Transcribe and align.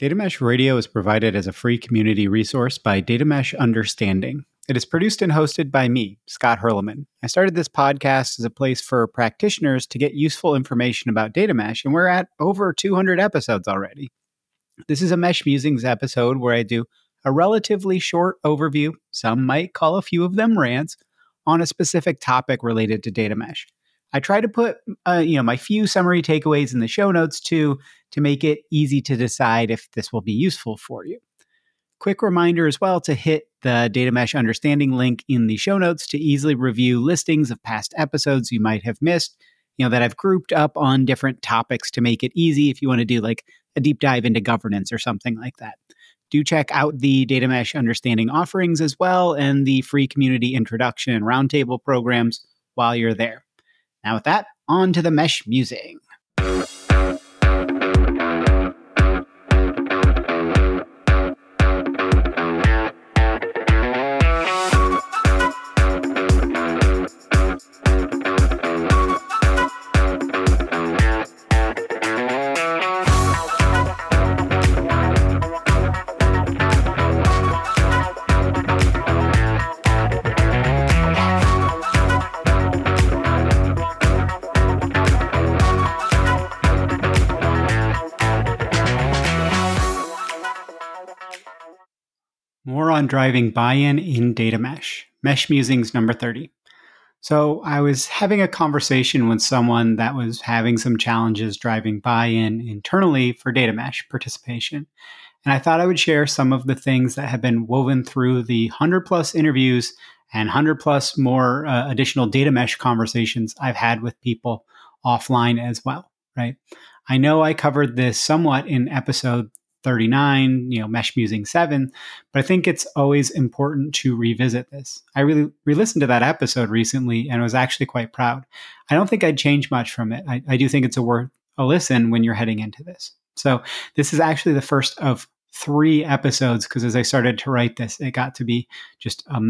Data 0.00 0.14
Mesh 0.14 0.40
Radio 0.40 0.78
is 0.78 0.86
provided 0.86 1.36
as 1.36 1.46
a 1.46 1.52
free 1.52 1.76
community 1.76 2.26
resource 2.26 2.78
by 2.78 3.00
Data 3.00 3.26
Mesh 3.26 3.52
Understanding. 3.52 4.46
It 4.66 4.74
is 4.74 4.86
produced 4.86 5.20
and 5.20 5.30
hosted 5.30 5.70
by 5.70 5.90
me, 5.90 6.18
Scott 6.26 6.60
Hirleman. 6.60 7.04
I 7.22 7.26
started 7.26 7.54
this 7.54 7.68
podcast 7.68 8.38
as 8.38 8.46
a 8.46 8.48
place 8.48 8.80
for 8.80 9.06
practitioners 9.08 9.86
to 9.88 9.98
get 9.98 10.14
useful 10.14 10.54
information 10.54 11.10
about 11.10 11.34
data 11.34 11.52
mesh, 11.52 11.84
and 11.84 11.92
we're 11.92 12.06
at 12.06 12.28
over 12.40 12.72
200 12.72 13.20
episodes 13.20 13.68
already. 13.68 14.08
This 14.88 15.02
is 15.02 15.10
a 15.10 15.18
Mesh 15.18 15.44
Musings 15.44 15.84
episode 15.84 16.38
where 16.38 16.54
I 16.54 16.62
do 16.62 16.86
a 17.26 17.30
relatively 17.30 17.98
short 17.98 18.36
overview, 18.42 18.92
some 19.10 19.44
might 19.44 19.74
call 19.74 19.96
a 19.96 20.02
few 20.02 20.24
of 20.24 20.34
them 20.34 20.58
rants, 20.58 20.96
on 21.46 21.60
a 21.60 21.66
specific 21.66 22.20
topic 22.20 22.62
related 22.62 23.02
to 23.02 23.10
data 23.10 23.36
mesh. 23.36 23.66
I 24.12 24.20
try 24.20 24.40
to 24.40 24.48
put 24.48 24.78
uh, 25.06 25.22
you 25.24 25.36
know 25.36 25.42
my 25.42 25.56
few 25.56 25.86
summary 25.86 26.22
takeaways 26.22 26.72
in 26.72 26.80
the 26.80 26.88
show 26.88 27.10
notes 27.10 27.40
too 27.40 27.78
to 28.12 28.20
make 28.20 28.42
it 28.44 28.60
easy 28.70 29.00
to 29.02 29.16
decide 29.16 29.70
if 29.70 29.90
this 29.92 30.12
will 30.12 30.20
be 30.20 30.32
useful 30.32 30.76
for 30.76 31.04
you. 31.04 31.18
Quick 32.00 32.22
reminder 32.22 32.66
as 32.66 32.80
well 32.80 33.00
to 33.02 33.14
hit 33.14 33.44
the 33.62 33.90
data 33.92 34.10
mesh 34.10 34.34
understanding 34.34 34.92
link 34.92 35.22
in 35.28 35.46
the 35.46 35.56
show 35.56 35.78
notes 35.78 36.06
to 36.08 36.18
easily 36.18 36.54
review 36.54 37.00
listings 37.00 37.50
of 37.50 37.62
past 37.62 37.94
episodes 37.96 38.50
you 38.50 38.60
might 38.60 38.82
have 38.84 39.00
missed, 39.02 39.36
you 39.76 39.84
know 39.84 39.90
that 39.90 40.02
I've 40.02 40.16
grouped 40.16 40.52
up 40.52 40.76
on 40.76 41.04
different 41.04 41.42
topics 41.42 41.90
to 41.92 42.00
make 42.00 42.22
it 42.22 42.32
easy 42.34 42.70
if 42.70 42.82
you 42.82 42.88
want 42.88 43.00
to 43.00 43.04
do 43.04 43.20
like 43.20 43.44
a 43.76 43.80
deep 43.80 44.00
dive 44.00 44.24
into 44.24 44.40
governance 44.40 44.92
or 44.92 44.98
something 44.98 45.38
like 45.38 45.56
that. 45.58 45.76
Do 46.30 46.44
check 46.44 46.70
out 46.72 46.98
the 46.98 47.24
data 47.26 47.48
mesh 47.48 47.74
understanding 47.74 48.30
offerings 48.30 48.80
as 48.80 48.96
well 48.98 49.34
and 49.34 49.66
the 49.66 49.82
free 49.82 50.06
community 50.06 50.54
introduction 50.54 51.14
and 51.14 51.24
roundtable 51.24 51.82
programs 51.82 52.44
while 52.74 52.94
you're 52.94 53.14
there. 53.14 53.44
Now, 54.04 54.14
with 54.14 54.24
that, 54.24 54.46
on 54.68 54.92
to 54.94 55.02
the 55.02 55.10
mesh 55.10 55.46
musing. 55.46 55.98
Driving 93.10 93.50
buy 93.50 93.74
in 93.74 94.32
data 94.32 94.56
mesh. 94.56 95.06
Mesh 95.22 95.50
Musings 95.50 95.92
number 95.92 96.14
30. 96.14 96.50
So, 97.20 97.60
I 97.64 97.82
was 97.82 98.06
having 98.06 98.40
a 98.40 98.48
conversation 98.48 99.28
with 99.28 99.42
someone 99.42 99.96
that 99.96 100.14
was 100.14 100.40
having 100.40 100.78
some 100.78 100.96
challenges 100.96 101.58
driving 101.58 102.00
buy 102.00 102.26
in 102.26 102.66
internally 102.66 103.34
for 103.34 103.52
data 103.52 103.74
mesh 103.74 104.08
participation. 104.08 104.86
And 105.44 105.52
I 105.52 105.58
thought 105.58 105.80
I 105.80 105.86
would 105.86 106.00
share 106.00 106.26
some 106.26 106.52
of 106.52 106.66
the 106.66 106.74
things 106.74 107.16
that 107.16 107.28
have 107.28 107.42
been 107.42 107.66
woven 107.66 108.04
through 108.04 108.44
the 108.44 108.68
100 108.68 109.04
plus 109.04 109.34
interviews 109.34 109.92
and 110.32 110.46
100 110.46 110.76
plus 110.80 111.18
more 111.18 111.66
uh, 111.66 111.90
additional 111.90 112.26
data 112.26 112.52
mesh 112.52 112.76
conversations 112.76 113.54
I've 113.60 113.76
had 113.76 114.02
with 114.02 114.20
people 114.20 114.64
offline 115.04 115.60
as 115.60 115.84
well, 115.84 116.10
right? 116.36 116.56
I 117.08 117.18
know 117.18 117.42
I 117.42 117.54
covered 117.54 117.96
this 117.96 118.20
somewhat 118.20 118.66
in 118.66 118.88
episode 118.88 119.50
39, 119.82 120.70
you 120.70 120.80
know, 120.80 120.88
Mesh 120.88 121.16
Musing 121.16 121.44
7. 121.44 121.90
But 122.32 122.38
I 122.38 122.42
think 122.42 122.66
it's 122.66 122.86
always 122.96 123.30
important 123.30 123.94
to 123.96 124.16
revisit 124.16 124.70
this. 124.70 125.02
I 125.14 125.20
really 125.20 125.50
re 125.64 125.74
listened 125.74 126.00
to 126.00 126.06
that 126.08 126.22
episode 126.22 126.70
recently 126.70 127.28
and 127.30 127.42
was 127.42 127.54
actually 127.54 127.86
quite 127.86 128.12
proud. 128.12 128.44
I 128.90 128.94
don't 128.94 129.08
think 129.08 129.24
I'd 129.24 129.38
change 129.38 129.70
much 129.70 129.92
from 129.92 130.12
it. 130.12 130.24
I, 130.28 130.42
I 130.48 130.56
do 130.56 130.68
think 130.68 130.84
it's 130.84 130.96
a 130.96 131.02
worth 131.02 131.30
a 131.58 131.64
listen 131.64 132.10
when 132.10 132.24
you're 132.24 132.34
heading 132.34 132.58
into 132.60 132.82
this. 132.82 133.12
So 133.36 133.62
this 133.96 134.12
is 134.12 134.20
actually 134.20 134.54
the 134.54 134.62
first 134.62 134.98
of 134.98 135.28
three 135.52 136.04
episodes 136.04 136.66
because 136.66 136.84
as 136.84 136.94
I 136.94 137.02
started 137.02 137.38
to 137.38 137.50
write 137.50 137.76
this, 137.76 138.00
it 138.00 138.12
got 138.12 138.34
to 138.36 138.44
be 138.44 138.68
just 138.98 139.24
a, 139.26 139.40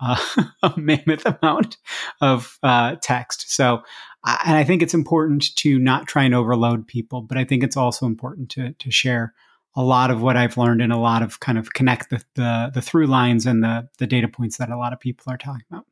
a 0.62 0.74
mammoth 0.76 1.26
amount 1.26 1.78
of 2.20 2.58
uh, 2.62 2.96
text. 3.02 3.50
So, 3.50 3.82
and 4.24 4.56
I 4.56 4.64
think 4.64 4.82
it's 4.82 4.94
important 4.94 5.54
to 5.56 5.78
not 5.78 6.06
try 6.06 6.24
and 6.24 6.34
overload 6.34 6.86
people, 6.86 7.22
but 7.22 7.38
I 7.38 7.44
think 7.44 7.62
it's 7.62 7.76
also 7.76 8.06
important 8.06 8.50
to 8.50 8.72
to 8.72 8.90
share 8.90 9.34
a 9.78 9.82
lot 9.82 10.10
of 10.10 10.20
what 10.20 10.36
I've 10.36 10.58
learned 10.58 10.82
and 10.82 10.92
a 10.92 10.98
lot 10.98 11.22
of 11.22 11.38
kind 11.38 11.56
of 11.56 11.72
connect 11.72 12.10
the, 12.10 12.20
the, 12.34 12.72
the 12.74 12.82
through 12.82 13.06
lines 13.06 13.46
and 13.46 13.62
the, 13.62 13.88
the 13.98 14.08
data 14.08 14.26
points 14.26 14.56
that 14.56 14.70
a 14.70 14.76
lot 14.76 14.92
of 14.92 14.98
people 14.98 15.32
are 15.32 15.38
talking 15.38 15.62
about. 15.70 15.86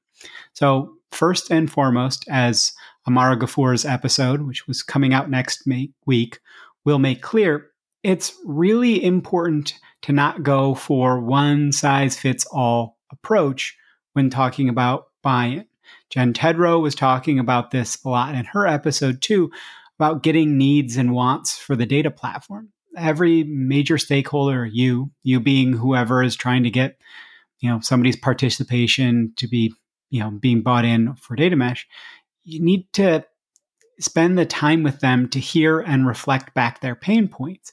So, 0.54 0.96
first 1.12 1.52
and 1.52 1.70
foremost, 1.70 2.26
as 2.28 2.72
Ammara 3.08 3.38
Gafoor's 3.38 3.84
episode, 3.84 4.42
which 4.42 4.66
was 4.66 4.82
coming 4.82 5.14
out 5.14 5.30
next 5.30 5.68
week, 6.04 6.40
will 6.84 6.98
make 6.98 7.22
clear, 7.22 7.68
it's 8.02 8.34
really 8.44 9.02
important 9.04 9.74
to 10.02 10.12
not 10.12 10.42
go 10.42 10.74
for 10.74 11.20
one 11.20 11.70
size 11.70 12.18
fits 12.18 12.44
all 12.46 12.98
approach 13.12 13.76
when 14.14 14.30
talking 14.30 14.68
about 14.68 15.06
buy 15.22 15.44
in. 15.44 15.66
Jen 16.10 16.32
Tedrow 16.32 16.82
was 16.82 16.96
talking 16.96 17.38
about 17.38 17.70
this 17.70 18.02
a 18.04 18.08
lot 18.08 18.34
in 18.34 18.46
her 18.46 18.66
episode 18.66 19.22
too, 19.22 19.52
about 19.96 20.24
getting 20.24 20.58
needs 20.58 20.96
and 20.96 21.12
wants 21.12 21.56
for 21.56 21.76
the 21.76 21.86
data 21.86 22.10
platform 22.10 22.70
every 22.96 23.44
major 23.44 23.98
stakeholder, 23.98 24.66
you, 24.66 25.10
you 25.22 25.40
being 25.40 25.72
whoever 25.72 26.22
is 26.22 26.36
trying 26.36 26.62
to 26.64 26.70
get, 26.70 26.98
you 27.60 27.70
know, 27.70 27.80
somebody's 27.80 28.16
participation 28.16 29.32
to 29.36 29.48
be, 29.48 29.72
you 30.10 30.20
know, 30.20 30.30
being 30.30 30.62
bought 30.62 30.84
in 30.84 31.14
for 31.16 31.36
data 31.36 31.56
mesh, 31.56 31.86
you 32.44 32.60
need 32.60 32.86
to 32.94 33.24
spend 33.98 34.38
the 34.38 34.46
time 34.46 34.82
with 34.82 35.00
them 35.00 35.28
to 35.30 35.40
hear 35.40 35.80
and 35.80 36.06
reflect 36.06 36.54
back 36.54 36.80
their 36.80 36.94
pain 36.94 37.28
points. 37.28 37.72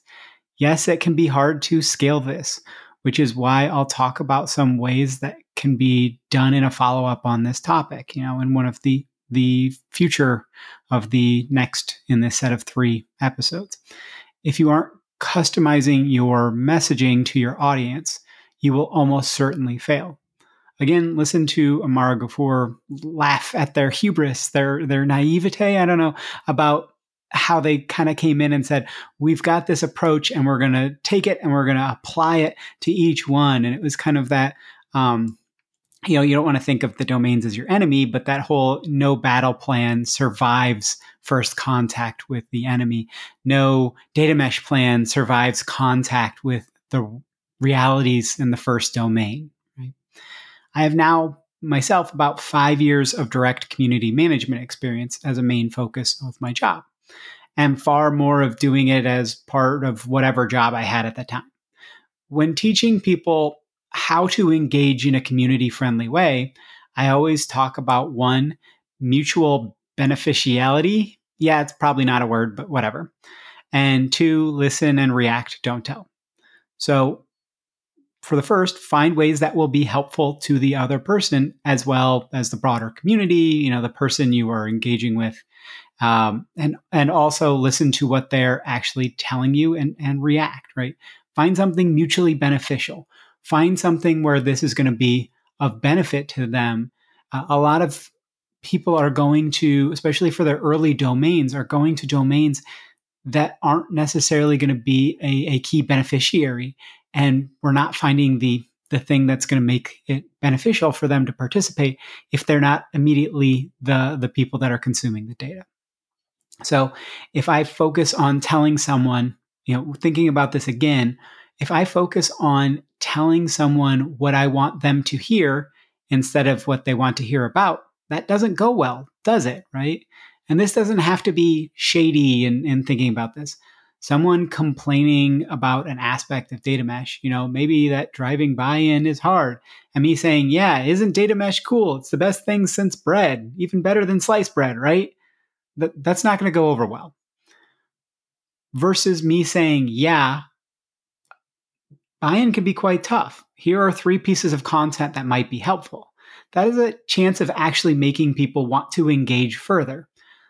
Yes, 0.58 0.88
it 0.88 1.00
can 1.00 1.16
be 1.16 1.28
hard 1.28 1.62
to 1.64 1.82
scale 1.82 2.20
this, 2.20 2.60
which 3.02 3.20
is 3.20 3.36
why 3.36 3.68
I'll 3.68 3.86
talk 3.86 4.20
about 4.20 4.50
some 4.50 4.78
ways 4.78 5.20
that 5.20 5.38
can 5.56 5.76
be 5.76 6.20
done 6.32 6.54
in 6.54 6.64
a 6.64 6.72
follow 6.72 7.06
up 7.06 7.26
on 7.26 7.44
this 7.44 7.60
topic, 7.60 8.16
you 8.16 8.24
know, 8.24 8.40
in 8.40 8.54
one 8.54 8.66
of 8.66 8.82
the 8.82 9.06
the 9.30 9.74
future 9.90 10.46
of 10.92 11.10
the 11.10 11.48
next 11.50 12.02
in 12.08 12.20
this 12.20 12.38
set 12.38 12.52
of 12.52 12.64
three 12.64 13.08
episodes. 13.20 13.78
If 14.44 14.60
you 14.60 14.70
aren't 14.70 14.92
customizing 15.24 16.12
your 16.12 16.52
messaging 16.52 17.26
to 17.26 17.40
your 17.40 17.60
audience, 17.60 18.20
you 18.60 18.74
will 18.74 18.88
almost 18.88 19.32
certainly 19.32 19.78
fail. 19.78 20.20
Again, 20.82 21.16
listen 21.16 21.48
to 21.48 21.80
Ammara 21.80 22.20
Gafoor 22.20 22.76
laugh 23.04 23.56
at 23.56 23.74
their 23.74 23.90
hubris, 23.90 24.50
their 24.50 24.86
their 24.86 25.06
naivete. 25.06 25.78
I 25.78 25.86
don't 25.86 25.98
know 25.98 26.16
about 26.48 26.90
how 27.30 27.62
they 27.62 27.80
kind 27.80 28.10
of 28.10 28.18
came 28.18 28.42
in 28.42 28.52
and 28.52 28.66
said, 28.66 28.90
"We've 29.18 29.42
got 29.42 29.66
this 29.66 29.82
approach, 29.82 30.30
and 30.30 30.46
we're 30.46 30.60
going 30.60 30.74
to 30.74 30.96
take 31.04 31.26
it 31.26 31.40
and 31.42 31.54
we're 31.54 31.66
going 31.66 31.78
to 31.78 31.92
apply 31.92 32.38
it 32.38 32.58
to 32.82 32.92
each 32.92 33.28
one." 33.28 33.64
And 33.64 33.74
it 33.74 33.82
was 33.82 33.96
kind 33.96 34.18
of 34.18 34.30
that 34.30 34.56
um, 34.94 35.38
you 36.06 36.16
know, 36.16 36.22
you 36.22 36.36
don't 36.36 36.46
want 36.46 36.58
to 36.58 36.64
think 36.64 36.84
of 36.84 36.98
the 36.98 37.06
domains 37.06 37.46
as 37.46 37.56
your 37.56 37.72
enemy, 37.72 38.06
but 38.06 38.26
that 38.26 38.42
whole 38.42 38.84
no 38.86 39.16
battle 39.16 39.54
plan 39.54 40.06
survives 40.06 40.98
first 41.22 41.56
contact 41.56 42.30
with 42.30 42.44
the 42.52 42.66
enemy. 42.66 43.08
No 43.46 43.96
data 44.14 44.36
mesh 44.36 44.64
plan 44.66 45.06
survives 45.06 45.64
contact 45.64 46.44
with 46.44 46.70
the 46.90 47.22
realities 47.60 48.40
in 48.40 48.52
the 48.52 48.58
first 48.58 48.94
domain. 48.94 49.52
Right? 49.78 49.94
I 50.76 50.84
have 50.84 50.96
now 50.96 51.40
myself 51.62 52.14
about 52.14 52.42
five 52.42 52.82
years 52.82 53.14
of 53.14 53.30
direct 53.30 53.70
community 53.70 54.12
management 54.12 54.62
experience 54.62 55.20
as 55.24 55.38
a 55.38 55.44
main 55.44 55.70
focus 55.70 56.22
of 56.28 56.40
my 56.42 56.52
job, 56.52 56.84
and 57.56 57.82
far 57.82 58.12
more 58.12 58.42
of 58.42 58.60
doing 58.60 58.90
it 58.90 59.06
as 59.06 59.36
part 59.36 59.86
of 59.86 60.08
whatever 60.08 60.46
job 60.46 60.74
I 60.74 60.82
had 60.82 61.06
at 61.06 61.16
the 61.16 61.24
time. 61.24 61.50
When 62.28 62.56
teaching 62.56 63.00
people 63.00 63.63
how 63.94 64.28
to 64.28 64.52
engage 64.52 65.06
in 65.06 65.16
a 65.16 65.22
community 65.22 65.70
friendly 65.70 66.10
way, 66.10 66.54
I 66.96 67.10
always 67.10 67.46
talk 67.46 67.78
about 67.78 68.12
one, 68.12 68.58
mutual 69.00 69.78
beneficiality. 69.98 71.20
Yeah, 71.40 71.62
it's 71.62 71.74
probably 71.74 72.06
not 72.06 72.22
a 72.22 72.28
word, 72.28 72.56
but 72.56 72.70
whatever. 72.70 73.12
And 73.72 74.12
two, 74.12 74.50
listen 74.52 75.00
and 75.00 75.16
react, 75.16 75.60
don't 75.64 75.86
tell. 75.86 76.10
So, 76.78 77.26
for 78.22 78.38
the 78.38 78.42
first, 78.42 78.78
find 78.78 79.18
ways 79.18 79.42
that 79.42 79.56
will 79.56 79.68
be 79.68 79.84
helpful 79.84 80.36
to 80.44 80.58
the 80.58 80.76
other 80.76 80.98
person 80.98 81.56
as 81.66 81.86
well 81.86 82.30
as 82.32 82.50
the 82.50 82.58
broader 82.58 82.90
community, 82.90 83.36
you 83.36 83.70
know, 83.70 83.82
the 83.82 83.90
person 83.90 84.32
you 84.32 84.50
are 84.50 84.68
engaging 84.68 85.16
with. 85.16 85.44
Um, 86.00 86.48
and 86.58 86.78
and 86.92 87.12
also 87.12 87.56
listen 87.56 87.92
to 87.94 88.08
what 88.08 88.30
they're 88.30 88.62
actually 88.66 89.16
telling 89.18 89.56
you 89.56 89.76
and, 89.76 89.96
and 90.00 90.24
react, 90.24 90.68
right? 90.78 90.96
Find 91.36 91.58
something 91.58 91.94
mutually 91.94 92.34
beneficial 92.34 93.08
find 93.44 93.80
something 93.80 94.24
where 94.24 94.40
this 94.40 94.64
is 94.64 94.74
going 94.74 94.86
to 94.86 94.98
be 94.98 95.32
of 95.60 95.82
benefit 95.82 96.28
to 96.30 96.48
them. 96.48 96.92
Uh, 97.32 97.46
a 97.50 97.60
lot 97.60 97.82
of 97.82 98.10
people 98.64 98.96
are 98.96 99.10
going 99.10 99.52
to, 99.52 99.92
especially 99.92 100.32
for 100.32 100.44
their 100.44 100.58
early 100.58 100.94
domains, 100.94 101.54
are 101.54 101.66
going 101.66 101.96
to 101.96 102.08
domains 102.08 102.62
that 103.26 103.58
aren't 103.62 103.92
necessarily 103.92 104.58
going 104.58 104.70
to 104.70 104.76
be 104.76 105.18
a, 105.22 105.56
a 105.56 105.60
key 105.60 105.82
beneficiary 105.82 106.76
and 107.14 107.50
we're 107.62 107.72
not 107.72 107.96
finding 107.96 108.40
the 108.40 108.64
the 108.90 109.00
thing 109.00 109.26
that's 109.26 109.48
going 109.48 109.60
to 109.60 109.66
make 109.66 110.02
it 110.08 110.26
beneficial 110.42 110.92
for 110.92 111.08
them 111.08 111.26
to 111.26 111.34
participate 111.34 111.98
if 112.32 112.46
they're 112.46 112.62
not 112.62 112.86
immediately 112.94 113.72
the 113.82 114.18
the 114.20 114.30
people 114.30 114.60
that 114.60 114.72
are 114.72 114.78
consuming 114.78 115.28
the 115.28 115.36
data 115.36 115.66
so 116.64 116.92
if 117.34 117.50
i 117.50 117.64
focus 117.64 118.14
on 118.14 118.40
telling 118.40 118.78
someone 118.78 119.36
you 119.66 119.76
know 119.76 119.94
thinking 120.00 120.28
about 120.28 120.52
this 120.52 120.68
again 120.68 121.18
if 121.64 121.72
i 121.72 121.86
focus 121.86 122.32
on 122.40 122.84
telling 123.00 123.48
someone 123.48 124.16
what 124.18 124.36
i 124.36 124.46
want 124.46 124.82
them 124.82 125.02
to 125.02 125.18
hear 125.18 125.70
instead 126.10 126.46
of 126.46 126.68
what 126.68 126.86
they 126.86 126.94
want 126.94 127.18
to 127.18 127.24
hear 127.24 127.46
about 127.46 127.84
that 128.10 128.28
doesn't 128.28 128.56
go 128.56 128.70
well 128.70 129.08
does 129.24 129.46
it 129.46 129.64
right 129.74 130.06
and 130.50 130.60
this 130.60 130.74
doesn't 130.74 131.00
have 131.00 131.24
to 131.24 131.32
be 131.32 131.72
shady 131.74 132.46
in, 132.46 132.66
in 132.66 132.84
thinking 132.84 133.10
about 133.10 133.34
this 133.34 133.58
someone 134.04 134.50
complaining 134.50 135.46
about 135.50 135.88
an 135.88 135.98
aspect 135.98 136.52
of 136.52 136.62
data 136.62 136.84
mesh, 136.84 137.22
you 137.24 137.30
know, 137.30 137.48
maybe 137.48 137.88
that 137.88 138.12
driving 138.12 138.54
buy-in 138.54 139.08
is 139.08 139.18
hard. 139.18 139.60
And 139.96 140.02
me 140.02 140.18
saying, 140.18 140.50
yeah, 140.50 140.84
isn't 140.84 141.14
data 141.14 141.36
mesh 141.36 141.62
cool? 141.62 141.96
It's 141.96 142.10
the 142.10 142.18
best 142.18 142.44
thing 142.44 142.68
since 142.68 142.98
bread, 142.98 143.54
even 143.56 143.82
better 143.82 144.04
than 144.04 144.20
sliced 144.20 144.54
bread, 144.54 144.78
right? 144.78 145.12
That, 145.78 146.04
that's 146.04 146.26
not 146.26 146.38
going 146.38 146.52
to 146.52 146.54
go 146.54 146.70
over 146.70 146.86
well. 146.86 147.16
Versus 148.74 149.24
me 149.24 149.46
saying, 149.46 149.88
yeah, 149.88 150.42
buy-in 152.24 152.54
can 152.54 152.64
be 152.64 152.74
quite 152.74 153.04
tough. 153.04 153.44
Here 153.56 153.82
are 153.82 153.92
three 153.92 154.18
pieces 154.18 154.54
of 154.54 154.64
content 154.64 155.14
that 155.14 155.26
might 155.26 155.50
be 155.50 155.60
helpful. 155.60 156.14
That 156.54 156.70
is 156.70 156.78
a 156.78 156.96
chance 157.06 157.42
of 157.42 157.52
actually 157.54 157.96
making 157.96 158.36
people 158.36 158.66
want 158.66 158.92
to 158.94 159.10
engage 159.10 159.58
further. 159.58 160.08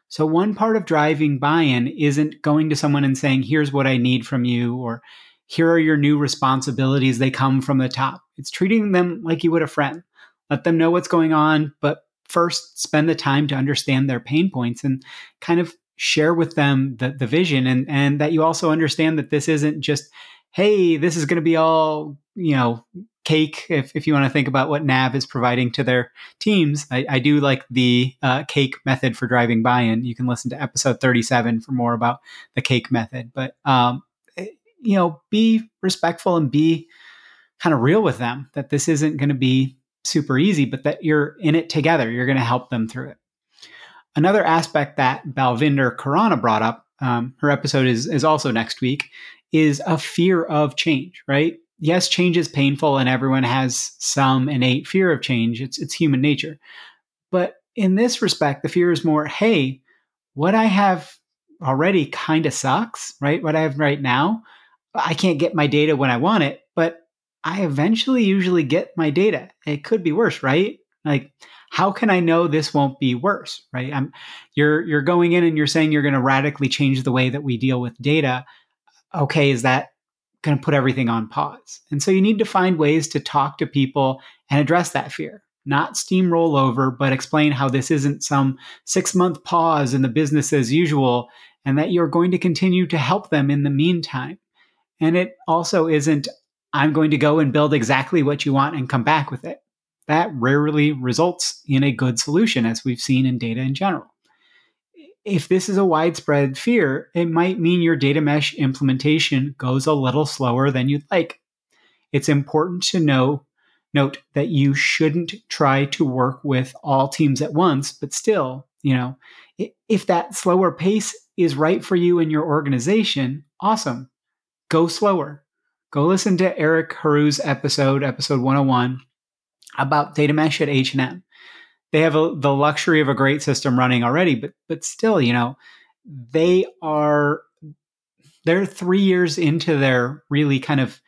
So, 0.07 0.23
one 0.23 0.53
part 0.53 0.77
of 0.77 0.85
driving 0.85 1.39
buy 1.39 1.63
in 1.63 1.87
isn't 1.87 2.43
going 2.43 2.69
to 2.69 2.75
someone 2.75 3.03
and 3.03 3.17
saying, 3.17 3.41
here's 3.41 3.73
what 3.73 3.87
I 3.87 3.97
need 3.97 4.27
from 4.27 4.45
you, 4.45 4.75
or 4.75 5.01
here 5.47 5.71
are 5.71 5.79
your 5.79 5.97
new 5.97 6.15
responsibilities. 6.15 7.17
They 7.17 7.31
come 7.31 7.59
from 7.59 7.79
the 7.79 7.89
top. 7.89 8.21
It's 8.37 8.51
treating 8.51 8.91
them 8.91 9.21
like 9.23 9.43
you 9.43 9.49
would 9.49 9.63
a 9.63 9.67
friend. 9.67 10.03
Let 10.51 10.65
them 10.65 10.77
know 10.77 10.91
what's 10.91 11.07
going 11.07 11.33
on, 11.33 11.73
but 11.81 12.05
first 12.29 12.79
spend 12.79 13.09
the 13.09 13.15
time 13.15 13.47
to 13.47 13.55
understand 13.55 14.07
their 14.07 14.19
pain 14.19 14.51
points 14.53 14.83
and 14.83 15.01
kind 15.41 15.59
of 15.59 15.73
share 15.95 16.35
with 16.35 16.53
them 16.53 16.97
the, 16.99 17.15
the 17.17 17.25
vision 17.25 17.65
and, 17.65 17.89
and 17.89 18.21
that 18.21 18.31
you 18.31 18.43
also 18.43 18.69
understand 18.69 19.17
that 19.17 19.31
this 19.31 19.47
isn't 19.47 19.81
just, 19.81 20.03
hey, 20.53 20.97
this 20.97 21.17
is 21.17 21.25
going 21.25 21.35
to 21.35 21.41
be 21.41 21.57
all, 21.57 22.17
you 22.35 22.55
know, 22.55 22.85
cake 23.25 23.65
if, 23.69 23.91
if 23.95 24.05
you 24.05 24.13
want 24.13 24.25
to 24.25 24.29
think 24.29 24.47
about 24.47 24.69
what 24.69 24.83
nav 24.83 25.15
is 25.15 25.25
providing 25.25 25.71
to 25.71 25.83
their 25.83 26.11
teams. 26.39 26.85
I, 26.91 27.05
I 27.09 27.19
do 27.19 27.39
like 27.39 27.65
the 27.69 28.13
uh, 28.21 28.43
cake 28.45 28.75
method 28.85 29.17
for 29.17 29.27
driving 29.27 29.63
buy-in. 29.63 30.03
You 30.03 30.15
can 30.15 30.27
listen 30.27 30.49
to 30.51 30.61
episode 30.61 30.99
37 31.01 31.61
for 31.61 31.71
more 31.71 31.93
about 31.93 32.19
the 32.55 32.61
cake 32.61 32.91
method. 32.91 33.31
But 33.33 33.55
um, 33.65 34.03
eh, 34.37 34.47
you 34.81 34.95
know 34.95 35.21
be 35.29 35.69
respectful 35.81 36.37
and 36.37 36.51
be 36.51 36.87
kind 37.59 37.73
of 37.73 37.81
real 37.81 38.03
with 38.03 38.17
them 38.17 38.49
that 38.53 38.69
this 38.69 38.87
isn't 38.87 39.17
going 39.17 39.29
to 39.29 39.35
be 39.35 39.77
super 40.03 40.37
easy 40.37 40.65
but 40.65 40.83
that 40.83 41.03
you're 41.03 41.37
in 41.39 41.55
it 41.55 41.69
together. 41.69 42.11
You're 42.11 42.25
going 42.25 42.37
to 42.37 42.43
help 42.43 42.69
them 42.69 42.87
through 42.87 43.09
it. 43.09 43.17
Another 44.15 44.43
aspect 44.43 44.97
that 44.97 45.25
balvinder 45.25 45.95
khurana 45.95 46.39
brought 46.39 46.61
up 46.61 46.85
um, 46.99 47.33
her 47.39 47.49
episode 47.49 47.87
is, 47.87 48.05
is 48.05 48.23
also 48.23 48.51
next 48.51 48.79
week 48.79 49.09
is 49.53 49.81
a 49.85 49.97
fear 49.97 50.43
of 50.43 50.75
change 50.75 51.23
right 51.27 51.59
yes, 51.83 52.07
change 52.07 52.37
is 52.37 52.47
painful 52.47 52.97
and 52.97 53.09
everyone 53.09 53.43
has 53.43 53.91
some 53.99 54.47
innate 54.47 54.87
fear 54.87 55.11
of 55.11 55.21
change. 55.21 55.61
It's 55.61 55.77
it's 55.77 55.93
human 55.93 56.21
nature. 56.21 56.57
But 57.29 57.55
in 57.75 57.95
this 57.95 58.21
respect, 58.21 58.63
the 58.63 58.69
fear 58.69 58.91
is 58.91 59.03
more, 59.03 59.25
hey, 59.25 59.81
what 60.33 60.55
I 60.55 60.65
have 60.65 61.11
already 61.61 62.05
kind 62.05 62.45
of 62.45 62.53
sucks, 62.53 63.13
right? 63.19 63.43
What 63.43 63.55
I 63.55 63.61
have 63.61 63.79
right 63.79 64.01
now, 64.01 64.43
I 64.95 65.13
can't 65.13 65.39
get 65.39 65.55
my 65.55 65.67
data 65.67 65.95
when 65.95 66.09
I 66.09 66.17
want 66.17 66.43
it, 66.43 66.61
but 66.73 67.01
I 67.43 67.65
eventually 67.65 68.23
usually 68.23 68.63
get 68.63 68.95
my 68.95 69.09
data. 69.09 69.49
It 69.65 69.83
could 69.83 70.03
be 70.03 70.13
worse, 70.13 70.41
right? 70.41 70.79
Like 71.03 71.33
how 71.69 71.91
can 71.91 72.09
I 72.09 72.21
know 72.21 72.47
this 72.47 72.73
won't 72.73 72.99
be 72.99 73.15
worse, 73.15 73.63
right? 73.73 73.91
I'm 73.91 74.13
you're 74.55 74.81
you're 74.81 75.01
going 75.01 75.33
in 75.33 75.43
and 75.43 75.57
you're 75.57 75.67
saying 75.67 75.91
you're 75.91 76.01
going 76.01 76.13
to 76.13 76.21
radically 76.21 76.69
change 76.69 77.03
the 77.03 77.11
way 77.11 77.29
that 77.29 77.43
we 77.43 77.57
deal 77.57 77.81
with 77.81 78.01
data. 78.01 78.45
Okay, 79.15 79.51
is 79.51 79.61
that 79.61 79.89
going 80.43 80.57
to 80.57 80.63
put 80.63 80.73
everything 80.73 81.09
on 81.09 81.27
pause. 81.27 81.81
And 81.89 82.03
so 82.03 82.11
you 82.11 82.21
need 82.21 82.37
to 82.39 82.45
find 82.45 82.77
ways 82.77 83.07
to 83.09 83.19
talk 83.19 83.57
to 83.57 83.65
people 83.65 84.21
and 84.51 84.59
address 84.59 84.91
that 84.91 85.11
fear. 85.11 85.41
Not 85.65 85.93
steamroll 85.93 86.59
over, 86.59 86.91
but 86.91 87.13
explain 87.13 87.53
how 87.53 87.69
this 87.69 87.89
isn't 87.89 88.23
some 88.23 88.57
six 88.85 89.15
month 89.15 89.43
pause 89.45 89.93
in 89.93 90.01
the 90.01 90.09
business 90.09 90.51
as 90.51 90.71
usual 90.71 91.29
and 91.65 91.77
that 91.77 91.91
you're 91.91 92.09
going 92.09 92.31
to 92.31 92.37
continue 92.37 92.85
to 92.87 92.97
help 92.97 93.29
them 93.29 93.49
in 93.49 93.63
the 93.63 93.69
meantime. 93.69 94.37
And 94.99 95.15
it 95.15 95.35
also 95.47 95.87
isn't, 95.87 96.27
I'm 96.73 96.91
going 96.91 97.11
to 97.11 97.17
go 97.17 97.39
and 97.39 97.53
build 97.53 97.73
exactly 97.73 98.21
what 98.21 98.45
you 98.45 98.51
want 98.51 98.75
and 98.75 98.89
come 98.89 99.05
back 99.05 99.31
with 99.31 99.45
it. 99.45 99.59
That 100.07 100.31
rarely 100.33 100.91
results 100.91 101.61
in 101.65 101.83
a 101.83 101.93
good 101.93 102.19
solution, 102.19 102.65
as 102.65 102.83
we've 102.83 102.99
seen 102.99 103.25
in 103.25 103.37
data 103.37 103.61
in 103.61 103.73
general 103.73 104.12
if 105.25 105.47
this 105.47 105.69
is 105.69 105.77
a 105.77 105.85
widespread 105.85 106.57
fear, 106.57 107.09
it 107.13 107.25
might 107.25 107.59
mean 107.59 107.81
your 107.81 107.95
data 107.95 108.21
mesh 108.21 108.53
implementation 108.55 109.55
goes 109.57 109.85
a 109.85 109.93
little 109.93 110.25
slower 110.25 110.69
than 110.69 110.89
you'd 110.89 111.05
like. 111.09 111.39
It's 112.11 112.29
important 112.29 112.83
to 112.83 112.99
know 112.99 113.45
note 113.93 114.17
that 114.33 114.47
you 114.47 114.73
shouldn't 114.73 115.35
try 115.49 115.85
to 115.85 116.03
work 116.03 116.43
with 116.43 116.75
all 116.83 117.07
teams 117.07 117.41
at 117.41 117.53
once, 117.53 117.91
but 117.91 118.11
still, 118.11 118.67
you 118.81 118.95
know, 118.95 119.15
if 119.87 120.07
that 120.07 120.33
slower 120.33 120.71
pace 120.71 121.15
is 121.37 121.55
right 121.55 121.85
for 121.85 121.95
you 121.95 122.19
and 122.19 122.31
your 122.31 122.43
organization, 122.43 123.45
awesome. 123.61 124.09
Go 124.69 124.87
slower. 124.87 125.43
Go 125.91 126.05
listen 126.05 126.37
to 126.37 126.57
Erik 126.57 126.91
Herou's 126.93 127.39
episode, 127.39 128.03
episode 128.03 128.41
101, 128.41 128.99
about 129.77 130.15
data 130.15 130.33
mesh 130.33 130.59
at 130.59 130.69
H&M 130.69 131.23
they 131.93 132.01
have 132.01 132.15
a, 132.15 132.33
the 132.35 132.53
luxury 132.53 132.99
of 132.99 133.07
a 133.07 133.13
great 133.13 133.43
system 133.43 133.77
running 133.77 134.03
already, 134.03 134.35
but 134.35 134.53
but 134.67 134.83
still, 134.83 135.21
you 135.21 135.31
know, 135.31 135.55
they 136.31 136.65
are 136.81 137.43
they're 138.45 138.65
three 138.65 139.01
years 139.01 139.37
into 139.37 139.77
their 139.77 140.23
really 140.29 140.59
kind 140.59 140.81
of 140.81 140.99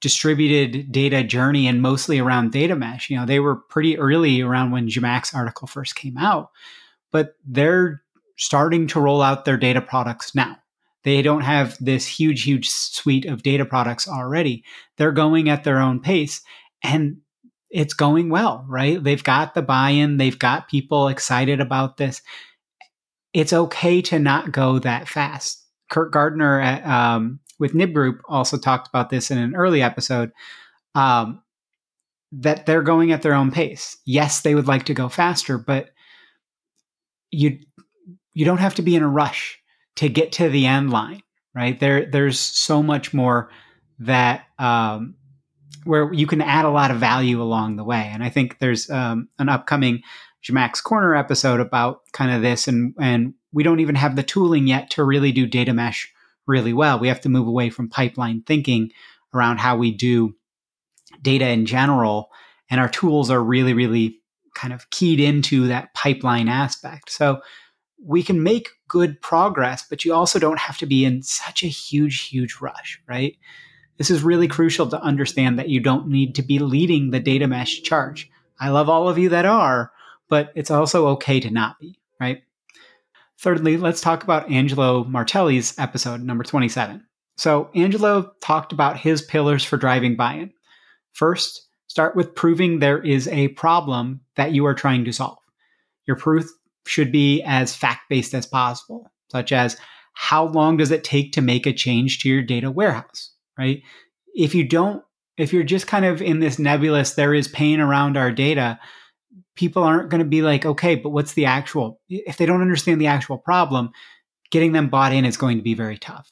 distributed 0.00 0.90
data 0.90 1.22
journey 1.22 1.68
and 1.68 1.80
mostly 1.80 2.18
around 2.18 2.50
data 2.50 2.74
mesh. 2.74 3.08
You 3.08 3.16
know, 3.16 3.26
they 3.26 3.38
were 3.38 3.56
pretty 3.56 3.96
early 3.96 4.40
around 4.40 4.72
when 4.72 4.88
Zhamak's 4.88 5.34
article 5.34 5.68
first 5.68 5.94
came 5.94 6.18
out, 6.18 6.50
but 7.12 7.36
they're 7.46 8.02
starting 8.36 8.88
to 8.88 9.00
roll 9.00 9.22
out 9.22 9.44
their 9.44 9.56
data 9.56 9.80
products 9.80 10.34
now. 10.34 10.56
They 11.04 11.22
don't 11.22 11.42
have 11.42 11.76
this 11.80 12.06
huge, 12.06 12.42
huge 12.42 12.68
suite 12.68 13.24
of 13.24 13.44
data 13.44 13.64
products 13.64 14.08
already. 14.08 14.64
They're 14.96 15.12
going 15.12 15.48
at 15.48 15.62
their 15.62 15.78
own 15.78 16.00
pace. 16.00 16.42
And 16.82 17.18
it's 17.70 17.94
going 17.94 18.30
well, 18.30 18.64
right? 18.68 19.02
They've 19.02 19.22
got 19.22 19.54
the 19.54 19.62
buy 19.62 19.90
in, 19.90 20.16
they've 20.16 20.38
got 20.38 20.68
people 20.68 21.08
excited 21.08 21.60
about 21.60 21.96
this. 21.96 22.22
It's 23.34 23.52
okay 23.52 24.00
to 24.02 24.18
not 24.18 24.52
go 24.52 24.78
that 24.78 25.08
fast. 25.08 25.64
Kurt 25.90 26.12
Gardner 26.12 26.60
at, 26.60 26.86
um, 26.86 27.40
with 27.58 27.74
Nib 27.74 27.92
Group 27.92 28.20
also 28.28 28.56
talked 28.56 28.88
about 28.88 29.10
this 29.10 29.30
in 29.30 29.38
an 29.38 29.54
early 29.54 29.82
episode 29.82 30.32
um, 30.94 31.42
that 32.32 32.66
they're 32.66 32.82
going 32.82 33.12
at 33.12 33.22
their 33.22 33.34
own 33.34 33.50
pace. 33.50 33.96
Yes, 34.04 34.40
they 34.40 34.54
would 34.54 34.68
like 34.68 34.84
to 34.86 34.94
go 34.94 35.08
faster, 35.08 35.58
but 35.58 35.90
you 37.30 37.58
you 38.34 38.44
don't 38.44 38.58
have 38.58 38.76
to 38.76 38.82
be 38.82 38.94
in 38.94 39.02
a 39.02 39.08
rush 39.08 39.58
to 39.96 40.08
get 40.08 40.32
to 40.32 40.48
the 40.48 40.66
end 40.66 40.90
line, 40.90 41.22
right? 41.54 41.78
There 41.78 42.06
there's 42.06 42.38
so 42.38 42.82
much 42.82 43.12
more 43.12 43.50
that 43.98 44.44
um, 44.58 45.14
where 45.88 46.12
you 46.12 46.26
can 46.26 46.42
add 46.42 46.66
a 46.66 46.70
lot 46.70 46.90
of 46.90 46.98
value 46.98 47.40
along 47.40 47.76
the 47.76 47.84
way. 47.84 48.10
And 48.12 48.22
I 48.22 48.28
think 48.28 48.58
there's 48.58 48.90
um, 48.90 49.30
an 49.38 49.48
upcoming 49.48 50.02
Zhamak's 50.44 50.82
Corner 50.82 51.14
episode 51.14 51.60
about 51.60 52.02
kind 52.12 52.30
of 52.30 52.42
this, 52.42 52.68
and 52.68 52.94
and 53.00 53.32
we 53.52 53.62
don't 53.62 53.80
even 53.80 53.94
have 53.94 54.14
the 54.14 54.22
tooling 54.22 54.66
yet 54.66 54.90
to 54.90 55.02
really 55.02 55.32
do 55.32 55.46
data 55.46 55.72
mesh 55.72 56.12
really 56.46 56.74
well. 56.74 56.98
We 56.98 57.08
have 57.08 57.22
to 57.22 57.30
move 57.30 57.46
away 57.46 57.70
from 57.70 57.88
pipeline 57.88 58.42
thinking 58.42 58.90
around 59.32 59.60
how 59.60 59.78
we 59.78 59.90
do 59.90 60.34
data 61.22 61.48
in 61.48 61.64
general, 61.64 62.28
and 62.70 62.80
our 62.80 62.88
tools 62.90 63.30
are 63.30 63.42
really 63.42 63.72
really 63.72 64.20
kind 64.54 64.74
of 64.74 64.90
keyed 64.90 65.20
into 65.20 65.68
that 65.68 65.94
pipeline 65.94 66.48
aspect. 66.48 67.10
So 67.10 67.40
we 68.04 68.22
can 68.22 68.42
make 68.42 68.68
good 68.88 69.22
progress, 69.22 69.86
but 69.88 70.04
you 70.04 70.12
also 70.12 70.38
don't 70.38 70.58
have 70.58 70.76
to 70.78 70.86
be 70.86 71.06
in 71.06 71.22
such 71.22 71.62
a 71.62 71.66
huge, 71.68 72.28
huge 72.28 72.58
rush, 72.60 73.00
right? 73.08 73.36
This 73.98 74.10
is 74.10 74.22
really 74.22 74.48
crucial 74.48 74.86
to 74.88 75.02
understand 75.02 75.58
that 75.58 75.68
you 75.68 75.80
don't 75.80 76.08
need 76.08 76.36
to 76.36 76.42
be 76.42 76.58
leading 76.60 77.10
the 77.10 77.20
data 77.20 77.46
mesh 77.46 77.82
charge. 77.82 78.30
I 78.60 78.70
love 78.70 78.88
all 78.88 79.08
of 79.08 79.18
you 79.18 79.28
that 79.30 79.44
are, 79.44 79.92
but 80.28 80.52
it's 80.54 80.70
also 80.70 81.08
okay 81.08 81.40
to 81.40 81.50
not 81.50 81.78
be, 81.78 81.98
right? 82.20 82.42
Thirdly, 83.38 83.76
let's 83.76 84.00
talk 84.00 84.22
about 84.22 84.50
Angelo 84.50 85.04
Martelli's 85.04 85.78
episode 85.78 86.22
number 86.22 86.44
27. 86.44 87.04
So, 87.36 87.70
Angelo 87.74 88.32
talked 88.40 88.72
about 88.72 88.98
his 88.98 89.22
pillars 89.22 89.64
for 89.64 89.76
driving 89.76 90.16
buy 90.16 90.34
in. 90.34 90.52
First, 91.12 91.68
start 91.86 92.16
with 92.16 92.34
proving 92.34 92.78
there 92.78 93.00
is 93.00 93.28
a 93.28 93.48
problem 93.48 94.20
that 94.34 94.52
you 94.52 94.66
are 94.66 94.74
trying 94.74 95.04
to 95.04 95.12
solve. 95.12 95.38
Your 96.06 96.16
proof 96.16 96.48
should 96.86 97.12
be 97.12 97.42
as 97.42 97.76
fact 97.76 98.08
based 98.08 98.34
as 98.34 98.46
possible, 98.46 99.10
such 99.30 99.52
as 99.52 99.76
how 100.14 100.46
long 100.46 100.76
does 100.76 100.90
it 100.90 101.04
take 101.04 101.32
to 101.32 101.40
make 101.40 101.66
a 101.66 101.72
change 101.72 102.20
to 102.20 102.28
your 102.28 102.42
data 102.42 102.70
warehouse, 102.72 103.30
right? 103.58 103.82
If 104.34 104.54
you 104.54 104.64
don't, 104.64 105.02
if 105.36 105.52
you're 105.52 105.64
just 105.64 105.86
kind 105.86 106.04
of 106.04 106.22
in 106.22 106.40
this 106.40 106.58
nebulous, 106.58 107.14
there 107.14 107.34
is 107.34 107.48
pain 107.48 107.80
around 107.80 108.16
our 108.16 108.32
data, 108.32 108.78
people 109.56 109.82
aren't 109.82 110.08
going 110.08 110.20
to 110.20 110.28
be 110.28 110.42
like, 110.42 110.64
okay, 110.64 110.94
but 110.94 111.10
what's 111.10 111.34
the 111.34 111.44
actual, 111.44 112.00
if 112.08 112.36
they 112.36 112.46
don't 112.46 112.62
understand 112.62 113.00
the 113.00 113.06
actual 113.06 113.38
problem, 113.38 113.90
getting 114.50 114.72
them 114.72 114.88
bought 114.88 115.12
in 115.12 115.24
is 115.24 115.36
going 115.36 115.56
to 115.56 115.62
be 115.62 115.74
very 115.74 115.98
tough. 115.98 116.30